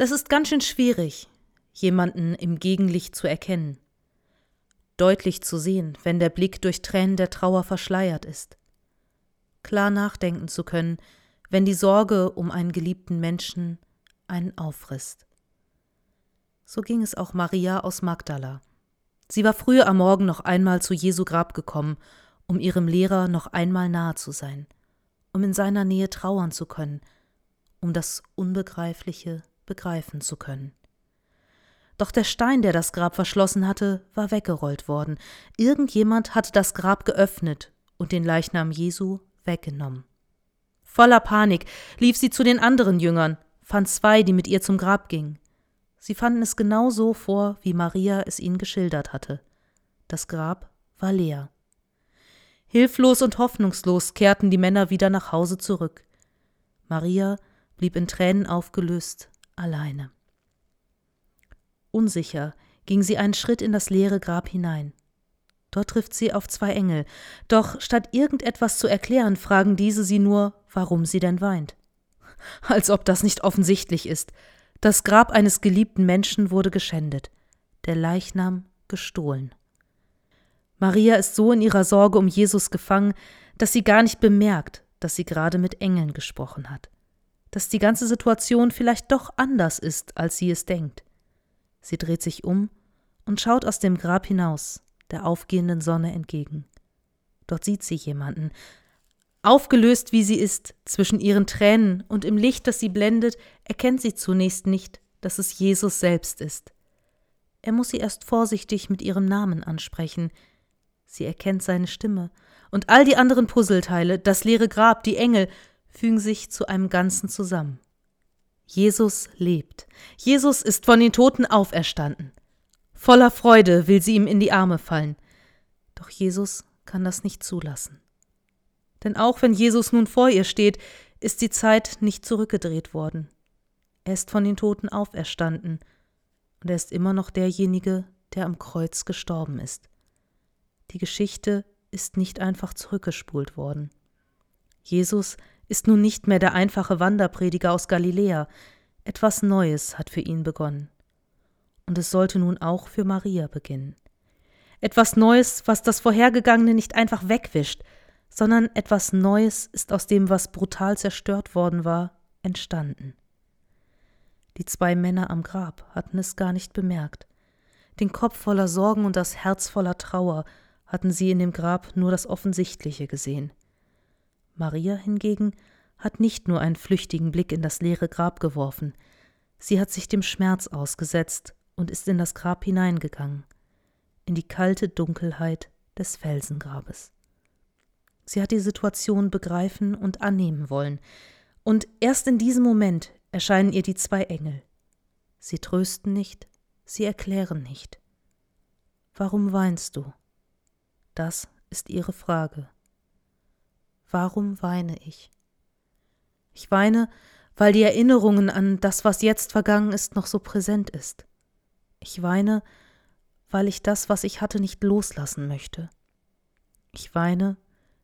Das 0.00 0.12
ist 0.12 0.30
ganz 0.30 0.48
schön 0.48 0.62
schwierig, 0.62 1.28
jemanden 1.74 2.34
im 2.34 2.58
Gegenlicht 2.58 3.14
zu 3.14 3.26
erkennen, 3.26 3.76
deutlich 4.96 5.42
zu 5.42 5.58
sehen, 5.58 5.98
wenn 6.04 6.18
der 6.18 6.30
Blick 6.30 6.62
durch 6.62 6.80
Tränen 6.80 7.16
der 7.16 7.28
Trauer 7.28 7.64
verschleiert 7.64 8.24
ist, 8.24 8.56
klar 9.62 9.90
nachdenken 9.90 10.48
zu 10.48 10.64
können, 10.64 10.96
wenn 11.50 11.66
die 11.66 11.74
Sorge 11.74 12.30
um 12.30 12.50
einen 12.50 12.72
geliebten 12.72 13.20
Menschen 13.20 13.78
einen 14.26 14.56
auffrisst. 14.56 15.26
So 16.64 16.80
ging 16.80 17.02
es 17.02 17.14
auch 17.14 17.34
Maria 17.34 17.80
aus 17.80 18.00
Magdala. 18.00 18.62
Sie 19.28 19.44
war 19.44 19.52
früher 19.52 19.86
am 19.86 19.98
Morgen 19.98 20.24
noch 20.24 20.40
einmal 20.40 20.80
zu 20.80 20.94
Jesu 20.94 21.26
Grab 21.26 21.52
gekommen, 21.52 21.98
um 22.46 22.58
ihrem 22.58 22.88
Lehrer 22.88 23.28
noch 23.28 23.48
einmal 23.48 23.90
nahe 23.90 24.14
zu 24.14 24.32
sein, 24.32 24.66
um 25.34 25.42
in 25.42 25.52
seiner 25.52 25.84
Nähe 25.84 26.08
trauern 26.08 26.52
zu 26.52 26.64
können, 26.64 27.02
um 27.82 27.92
das 27.92 28.22
Unbegreifliche 28.34 29.42
begreifen 29.70 30.20
zu 30.20 30.36
können. 30.36 30.72
Doch 31.96 32.10
der 32.10 32.24
Stein, 32.24 32.60
der 32.60 32.72
das 32.72 32.92
Grab 32.92 33.14
verschlossen 33.14 33.68
hatte, 33.68 34.04
war 34.14 34.32
weggerollt 34.32 34.88
worden. 34.88 35.16
Irgendjemand 35.56 36.34
hatte 36.34 36.50
das 36.50 36.74
Grab 36.74 37.04
geöffnet 37.04 37.70
und 37.96 38.10
den 38.10 38.24
Leichnam 38.24 38.72
Jesu 38.72 39.20
weggenommen. 39.44 40.02
Voller 40.82 41.20
Panik 41.20 41.66
lief 41.98 42.16
sie 42.16 42.30
zu 42.30 42.42
den 42.42 42.58
anderen 42.58 42.98
Jüngern, 42.98 43.38
fand 43.62 43.88
zwei, 43.88 44.24
die 44.24 44.32
mit 44.32 44.48
ihr 44.48 44.60
zum 44.60 44.76
Grab 44.76 45.08
gingen. 45.08 45.38
Sie 46.00 46.16
fanden 46.16 46.42
es 46.42 46.56
genau 46.56 46.90
so 46.90 47.14
vor, 47.14 47.58
wie 47.62 47.74
Maria 47.74 48.22
es 48.22 48.40
ihnen 48.40 48.58
geschildert 48.58 49.12
hatte. 49.12 49.40
Das 50.08 50.26
Grab 50.26 50.68
war 50.98 51.12
leer. 51.12 51.48
Hilflos 52.66 53.22
und 53.22 53.38
hoffnungslos 53.38 54.14
kehrten 54.14 54.50
die 54.50 54.58
Männer 54.58 54.90
wieder 54.90 55.10
nach 55.10 55.30
Hause 55.30 55.58
zurück. 55.58 56.02
Maria 56.88 57.36
blieb 57.76 57.94
in 57.94 58.08
Tränen 58.08 58.48
aufgelöst 58.48 59.30
alleine. 59.60 60.10
Unsicher 61.90 62.54
ging 62.86 63.02
sie 63.02 63.18
einen 63.18 63.34
Schritt 63.34 63.62
in 63.62 63.72
das 63.72 63.90
leere 63.90 64.20
Grab 64.20 64.48
hinein. 64.48 64.92
Dort 65.70 65.90
trifft 65.90 66.14
sie 66.14 66.32
auf 66.32 66.48
zwei 66.48 66.72
Engel, 66.72 67.04
doch 67.46 67.80
statt 67.80 68.08
irgendetwas 68.12 68.78
zu 68.78 68.88
erklären, 68.88 69.36
fragen 69.36 69.76
diese 69.76 70.02
sie 70.02 70.18
nur, 70.18 70.54
warum 70.72 71.04
sie 71.04 71.20
denn 71.20 71.40
weint. 71.40 71.76
Als 72.62 72.90
ob 72.90 73.04
das 73.04 73.22
nicht 73.22 73.44
offensichtlich 73.44 74.08
ist. 74.08 74.32
Das 74.80 75.04
Grab 75.04 75.30
eines 75.30 75.60
geliebten 75.60 76.06
Menschen 76.06 76.50
wurde 76.50 76.70
geschändet, 76.70 77.30
der 77.84 77.94
Leichnam 77.94 78.64
gestohlen. 78.88 79.54
Maria 80.78 81.16
ist 81.16 81.36
so 81.36 81.52
in 81.52 81.60
ihrer 81.60 81.84
Sorge 81.84 82.18
um 82.18 82.26
Jesus 82.26 82.70
gefangen, 82.70 83.12
dass 83.58 83.72
sie 83.72 83.84
gar 83.84 84.02
nicht 84.02 84.20
bemerkt, 84.20 84.82
dass 84.98 85.14
sie 85.14 85.26
gerade 85.26 85.58
mit 85.58 85.82
Engeln 85.82 86.14
gesprochen 86.14 86.70
hat 86.70 86.88
dass 87.50 87.68
die 87.68 87.78
ganze 87.78 88.06
Situation 88.06 88.70
vielleicht 88.70 89.10
doch 89.10 89.30
anders 89.36 89.78
ist, 89.78 90.16
als 90.16 90.36
sie 90.36 90.50
es 90.50 90.66
denkt. 90.66 91.02
Sie 91.80 91.98
dreht 91.98 92.22
sich 92.22 92.44
um 92.44 92.70
und 93.24 93.40
schaut 93.40 93.64
aus 93.64 93.78
dem 93.78 93.96
Grab 93.96 94.26
hinaus, 94.26 94.82
der 95.10 95.26
aufgehenden 95.26 95.80
Sonne 95.80 96.12
entgegen. 96.12 96.64
Dort 97.46 97.64
sieht 97.64 97.82
sie 97.82 97.96
jemanden. 97.96 98.50
Aufgelöst 99.42 100.12
wie 100.12 100.22
sie 100.22 100.38
ist, 100.38 100.74
zwischen 100.84 101.18
ihren 101.18 101.46
Tränen 101.46 102.04
und 102.08 102.24
im 102.24 102.36
Licht, 102.36 102.66
das 102.66 102.78
sie 102.78 102.90
blendet, 102.90 103.36
erkennt 103.64 104.02
sie 104.02 104.14
zunächst 104.14 104.66
nicht, 104.66 105.00
dass 105.20 105.38
es 105.38 105.58
Jesus 105.58 105.98
selbst 105.98 106.40
ist. 106.40 106.72
Er 107.62 107.72
muss 107.72 107.88
sie 107.88 107.98
erst 107.98 108.24
vorsichtig 108.24 108.90
mit 108.90 109.02
ihrem 109.02 109.24
Namen 109.24 109.64
ansprechen. 109.64 110.30
Sie 111.06 111.24
erkennt 111.24 111.62
seine 111.62 111.86
Stimme, 111.86 112.30
und 112.70 112.88
all 112.88 113.04
die 113.04 113.16
anderen 113.16 113.46
Puzzleteile, 113.46 114.18
das 114.18 114.44
leere 114.44 114.68
Grab, 114.68 115.02
die 115.02 115.16
Engel, 115.16 115.48
fügen 115.90 116.18
sich 116.18 116.50
zu 116.50 116.66
einem 116.66 116.88
Ganzen 116.88 117.28
zusammen. 117.28 117.80
Jesus 118.66 119.28
lebt. 119.36 119.86
Jesus 120.16 120.62
ist 120.62 120.86
von 120.86 121.00
den 121.00 121.12
Toten 121.12 121.44
auferstanden. 121.44 122.32
Voller 122.94 123.30
Freude 123.30 123.88
will 123.88 124.00
sie 124.00 124.14
ihm 124.14 124.26
in 124.26 124.40
die 124.40 124.52
Arme 124.52 124.78
fallen. 124.78 125.16
Doch 125.94 126.08
Jesus 126.08 126.64
kann 126.84 127.04
das 127.04 127.24
nicht 127.24 127.42
zulassen. 127.42 128.00
Denn 129.02 129.16
auch 129.16 129.42
wenn 129.42 129.54
Jesus 129.54 129.92
nun 129.92 130.06
vor 130.06 130.28
ihr 130.28 130.44
steht, 130.44 130.78
ist 131.18 131.40
die 131.40 131.50
Zeit 131.50 131.98
nicht 132.00 132.24
zurückgedreht 132.24 132.94
worden. 132.94 133.28
Er 134.04 134.14
ist 134.14 134.30
von 134.30 134.44
den 134.44 134.56
Toten 134.56 134.88
auferstanden 134.88 135.80
und 136.62 136.70
er 136.70 136.76
ist 136.76 136.92
immer 136.92 137.12
noch 137.12 137.30
derjenige, 137.30 138.04
der 138.34 138.46
am 138.46 138.58
Kreuz 138.58 139.04
gestorben 139.04 139.58
ist. 139.58 139.88
Die 140.90 140.98
Geschichte 140.98 141.64
ist 141.90 142.16
nicht 142.16 142.40
einfach 142.40 142.74
zurückgespult 142.74 143.56
worden. 143.56 143.90
Jesus 144.82 145.36
ist 145.70 145.86
nun 145.86 146.00
nicht 146.00 146.26
mehr 146.26 146.40
der 146.40 146.52
einfache 146.52 146.98
Wanderprediger 146.98 147.72
aus 147.72 147.86
Galiläa, 147.86 148.48
etwas 149.04 149.42
Neues 149.42 149.98
hat 149.98 150.10
für 150.10 150.20
ihn 150.20 150.42
begonnen. 150.42 150.90
Und 151.86 151.96
es 151.96 152.10
sollte 152.10 152.40
nun 152.40 152.58
auch 152.58 152.88
für 152.88 153.04
Maria 153.04 153.46
beginnen. 153.46 153.94
Etwas 154.80 155.14
Neues, 155.16 155.62
was 155.66 155.82
das 155.82 156.00
Vorhergegangene 156.00 156.74
nicht 156.74 156.96
einfach 156.96 157.28
wegwischt, 157.28 157.82
sondern 158.28 158.68
etwas 158.74 159.12
Neues 159.12 159.66
ist 159.66 159.92
aus 159.92 160.08
dem, 160.08 160.28
was 160.28 160.50
brutal 160.50 160.98
zerstört 160.98 161.54
worden 161.54 161.84
war, 161.84 162.18
entstanden. 162.42 163.14
Die 164.56 164.64
zwei 164.64 164.96
Männer 164.96 165.30
am 165.30 165.44
Grab 165.44 165.88
hatten 165.94 166.18
es 166.18 166.34
gar 166.34 166.52
nicht 166.52 166.72
bemerkt. 166.72 167.28
Den 168.00 168.10
Kopf 168.10 168.36
voller 168.36 168.66
Sorgen 168.66 169.04
und 169.04 169.14
das 169.14 169.36
Herz 169.36 169.68
voller 169.68 169.98
Trauer 169.98 170.44
hatten 170.86 171.12
sie 171.12 171.30
in 171.30 171.38
dem 171.38 171.52
Grab 171.52 171.96
nur 171.96 172.10
das 172.10 172.26
Offensichtliche 172.26 173.06
gesehen. 173.06 173.52
Maria 174.60 174.94
hingegen 174.94 175.52
hat 175.98 176.20
nicht 176.20 176.46
nur 176.46 176.60
einen 176.60 176.76
flüchtigen 176.76 177.32
Blick 177.32 177.50
in 177.50 177.62
das 177.62 177.80
leere 177.80 178.08
Grab 178.08 178.38
geworfen, 178.38 178.94
sie 179.58 179.80
hat 179.80 179.90
sich 179.90 180.06
dem 180.06 180.22
Schmerz 180.22 180.68
ausgesetzt 180.68 181.54
und 181.74 181.90
ist 181.90 182.06
in 182.06 182.18
das 182.18 182.34
Grab 182.34 182.64
hineingegangen, 182.64 183.44
in 184.26 184.34
die 184.34 184.46
kalte 184.46 184.88
Dunkelheit 184.88 185.70
des 185.98 186.16
Felsengrabes. 186.16 187.10
Sie 188.24 188.40
hat 188.40 188.52
die 188.52 188.60
Situation 188.60 189.30
begreifen 189.30 189.94
und 189.94 190.22
annehmen 190.22 190.70
wollen, 190.70 191.00
und 191.62 191.88
erst 192.00 192.26
in 192.26 192.38
diesem 192.38 192.62
Moment 192.62 193.12
erscheinen 193.32 193.72
ihr 193.72 193.82
die 193.82 193.94
zwei 193.94 194.22
Engel. 194.24 194.62
Sie 195.38 195.58
trösten 195.58 196.12
nicht, 196.12 196.48
sie 196.84 197.04
erklären 197.04 197.62
nicht. 197.62 198.00
Warum 199.14 199.52
weinst 199.52 199.96
du? 199.96 200.12
Das 201.14 201.48
ist 201.70 201.90
ihre 201.90 202.12
Frage. 202.12 202.68
Warum 204.10 204.60
weine 204.62 204.96
ich? 205.04 205.30
Ich 206.52 206.70
weine, 206.70 207.08
weil 207.56 207.72
die 207.72 207.82
Erinnerungen 207.82 208.50
an 208.50 208.80
das, 208.80 209.04
was 209.04 209.22
jetzt 209.22 209.52
vergangen 209.52 209.92
ist, 209.92 210.16
noch 210.16 210.26
so 210.26 210.38
präsent 210.38 210.90
ist. 210.90 211.26
Ich 212.00 212.22
weine, 212.22 212.62
weil 213.50 213.68
ich 213.68 213.82
das, 213.82 214.08
was 214.08 214.24
ich 214.24 214.40
hatte, 214.40 214.60
nicht 214.60 214.82
loslassen 214.82 215.46
möchte. 215.46 215.90
Ich 216.92 217.14
weine, 217.14 217.56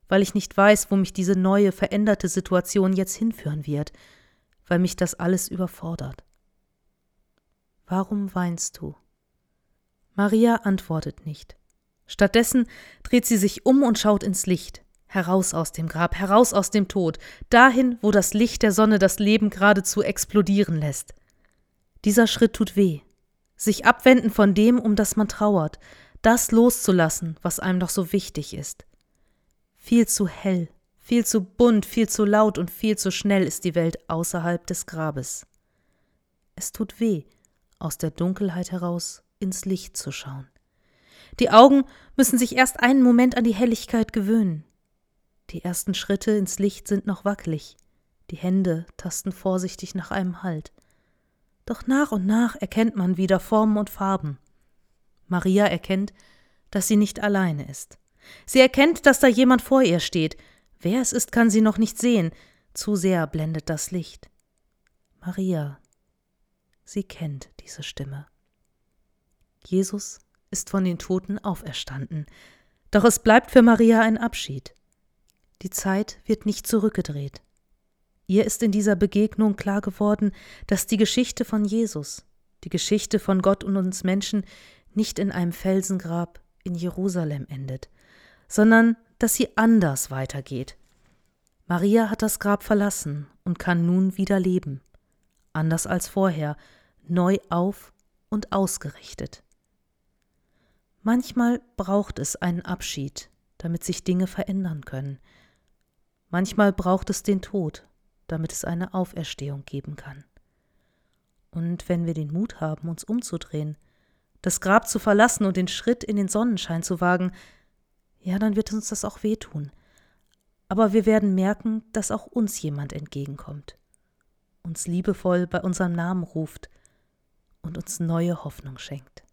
weil 0.08 0.22
ich 0.22 0.34
nicht 0.34 0.56
weiß, 0.56 0.90
wo 0.90 0.96
mich 0.96 1.12
diese 1.12 1.36
neue, 1.36 1.72
veränderte 1.72 2.28
Situation 2.28 2.92
jetzt 2.92 3.14
hinführen 3.14 3.66
wird, 3.66 3.92
weil 4.66 4.78
mich 4.78 4.96
das 4.96 5.14
alles 5.14 5.48
überfordert. 5.48 6.24
Warum 7.86 8.34
weinst 8.34 8.78
du? 8.78 8.96
Maria 10.14 10.56
antwortet 10.56 11.26
nicht. 11.26 11.56
Stattdessen 12.06 12.66
dreht 13.02 13.26
sie 13.26 13.36
sich 13.36 13.66
um 13.66 13.82
und 13.82 13.98
schaut 13.98 14.22
ins 14.22 14.46
Licht. 14.46 14.85
Heraus 15.16 15.54
aus 15.54 15.72
dem 15.72 15.88
Grab, 15.88 16.14
heraus 16.14 16.52
aus 16.52 16.70
dem 16.70 16.86
Tod, 16.86 17.18
dahin, 17.50 17.98
wo 18.02 18.10
das 18.12 18.34
Licht 18.34 18.62
der 18.62 18.70
Sonne 18.70 19.00
das 19.00 19.18
Leben 19.18 19.50
geradezu 19.50 20.02
explodieren 20.02 20.78
lässt. 20.78 21.14
Dieser 22.04 22.26
Schritt 22.26 22.52
tut 22.52 22.76
weh. 22.76 23.00
Sich 23.56 23.86
abwenden 23.86 24.30
von 24.30 24.54
dem, 24.54 24.78
um 24.78 24.94
das 24.94 25.16
man 25.16 25.26
trauert, 25.26 25.78
das 26.22 26.52
loszulassen, 26.52 27.36
was 27.40 27.58
einem 27.58 27.80
doch 27.80 27.88
so 27.88 28.12
wichtig 28.12 28.54
ist. 28.54 28.84
Viel 29.74 30.06
zu 30.06 30.28
hell, 30.28 30.68
viel 30.98 31.24
zu 31.24 31.40
bunt, 31.40 31.86
viel 31.86 32.08
zu 32.08 32.24
laut 32.24 32.58
und 32.58 32.70
viel 32.70 32.98
zu 32.98 33.10
schnell 33.10 33.44
ist 33.44 33.64
die 33.64 33.74
Welt 33.74 34.08
außerhalb 34.10 34.66
des 34.66 34.86
Grabes. 34.86 35.46
Es 36.54 36.72
tut 36.72 37.00
weh, 37.00 37.24
aus 37.78 37.96
der 37.96 38.10
Dunkelheit 38.10 38.72
heraus 38.72 39.22
ins 39.38 39.64
Licht 39.64 39.96
zu 39.96 40.12
schauen. 40.12 40.48
Die 41.38 41.50
Augen 41.50 41.84
müssen 42.16 42.38
sich 42.38 42.56
erst 42.56 42.80
einen 42.80 43.02
Moment 43.02 43.36
an 43.36 43.44
die 43.44 43.54
Helligkeit 43.54 44.12
gewöhnen. 44.12 44.64
Die 45.50 45.62
ersten 45.62 45.94
Schritte 45.94 46.32
ins 46.32 46.58
Licht 46.58 46.88
sind 46.88 47.06
noch 47.06 47.24
wackelig, 47.24 47.76
die 48.30 48.36
Hände 48.36 48.86
tasten 48.96 49.32
vorsichtig 49.32 49.94
nach 49.94 50.10
einem 50.10 50.42
Halt. 50.42 50.72
Doch 51.64 51.86
nach 51.86 52.12
und 52.12 52.26
nach 52.26 52.56
erkennt 52.56 52.96
man 52.96 53.16
wieder 53.16 53.40
Formen 53.40 53.76
und 53.76 53.90
Farben. 53.90 54.38
Maria 55.28 55.66
erkennt, 55.66 56.12
dass 56.70 56.88
sie 56.88 56.96
nicht 56.96 57.22
alleine 57.22 57.68
ist. 57.68 57.98
Sie 58.44 58.60
erkennt, 58.60 59.06
dass 59.06 59.20
da 59.20 59.28
jemand 59.28 59.62
vor 59.62 59.82
ihr 59.82 60.00
steht. 60.00 60.36
Wer 60.80 61.00
es 61.00 61.12
ist, 61.12 61.32
kann 61.32 61.50
sie 61.50 61.60
noch 61.60 61.78
nicht 61.78 61.98
sehen. 61.98 62.30
Zu 62.74 62.96
sehr 62.96 63.26
blendet 63.26 63.70
das 63.70 63.90
Licht. 63.90 64.28
Maria. 65.20 65.78
Sie 66.84 67.02
kennt 67.02 67.50
diese 67.60 67.82
Stimme. 67.82 68.26
Jesus 69.64 70.20
ist 70.50 70.70
von 70.70 70.84
den 70.84 70.98
Toten 70.98 71.38
auferstanden. 71.38 72.26
Doch 72.90 73.04
es 73.04 73.18
bleibt 73.18 73.50
für 73.50 73.62
Maria 73.62 74.00
ein 74.00 74.18
Abschied. 74.18 74.74
Die 75.62 75.70
Zeit 75.70 76.18
wird 76.24 76.46
nicht 76.46 76.66
zurückgedreht. 76.66 77.42
Ihr 78.26 78.44
ist 78.44 78.62
in 78.62 78.72
dieser 78.72 78.96
Begegnung 78.96 79.56
klar 79.56 79.80
geworden, 79.80 80.32
dass 80.66 80.86
die 80.86 80.96
Geschichte 80.96 81.44
von 81.44 81.64
Jesus, 81.64 82.24
die 82.64 82.70
Geschichte 82.70 83.18
von 83.18 83.40
Gott 83.40 83.62
und 83.64 83.76
uns 83.76 84.04
Menschen 84.04 84.44
nicht 84.94 85.18
in 85.18 85.30
einem 85.30 85.52
Felsengrab 85.52 86.40
in 86.64 86.74
Jerusalem 86.74 87.46
endet, 87.48 87.88
sondern 88.48 88.96
dass 89.18 89.34
sie 89.34 89.56
anders 89.56 90.10
weitergeht. 90.10 90.76
Maria 91.66 92.10
hat 92.10 92.22
das 92.22 92.38
Grab 92.38 92.62
verlassen 92.62 93.26
und 93.44 93.58
kann 93.58 93.86
nun 93.86 94.16
wieder 94.16 94.38
leben, 94.38 94.80
anders 95.52 95.86
als 95.86 96.08
vorher, 96.08 96.56
neu 97.02 97.38
auf 97.48 97.92
und 98.28 98.52
ausgerichtet. 98.52 99.42
Manchmal 101.02 101.60
braucht 101.76 102.18
es 102.18 102.36
einen 102.36 102.62
Abschied, 102.62 103.30
damit 103.58 103.84
sich 103.84 104.02
Dinge 104.02 104.26
verändern 104.26 104.84
können. 104.84 105.18
Manchmal 106.36 106.70
braucht 106.70 107.08
es 107.08 107.22
den 107.22 107.40
Tod, 107.40 107.88
damit 108.26 108.52
es 108.52 108.62
eine 108.62 108.92
Auferstehung 108.92 109.64
geben 109.64 109.96
kann. 109.96 110.22
Und 111.50 111.88
wenn 111.88 112.04
wir 112.04 112.12
den 112.12 112.30
Mut 112.30 112.60
haben, 112.60 112.90
uns 112.90 113.04
umzudrehen, 113.04 113.78
das 114.42 114.60
Grab 114.60 114.86
zu 114.86 114.98
verlassen 114.98 115.46
und 115.46 115.56
den 115.56 115.66
Schritt 115.66 116.04
in 116.04 116.16
den 116.16 116.28
Sonnenschein 116.28 116.82
zu 116.82 117.00
wagen, 117.00 117.32
ja, 118.20 118.38
dann 118.38 118.54
wird 118.54 118.70
uns 118.74 118.90
das 118.90 119.02
auch 119.06 119.22
wehtun. 119.22 119.72
Aber 120.68 120.92
wir 120.92 121.06
werden 121.06 121.34
merken, 121.34 121.82
dass 121.92 122.10
auch 122.10 122.26
uns 122.26 122.60
jemand 122.60 122.92
entgegenkommt, 122.92 123.78
uns 124.62 124.86
liebevoll 124.86 125.46
bei 125.46 125.62
unserem 125.62 125.94
Namen 125.94 126.22
ruft 126.22 126.68
und 127.62 127.78
uns 127.78 127.98
neue 127.98 128.44
Hoffnung 128.44 128.76
schenkt. 128.76 129.24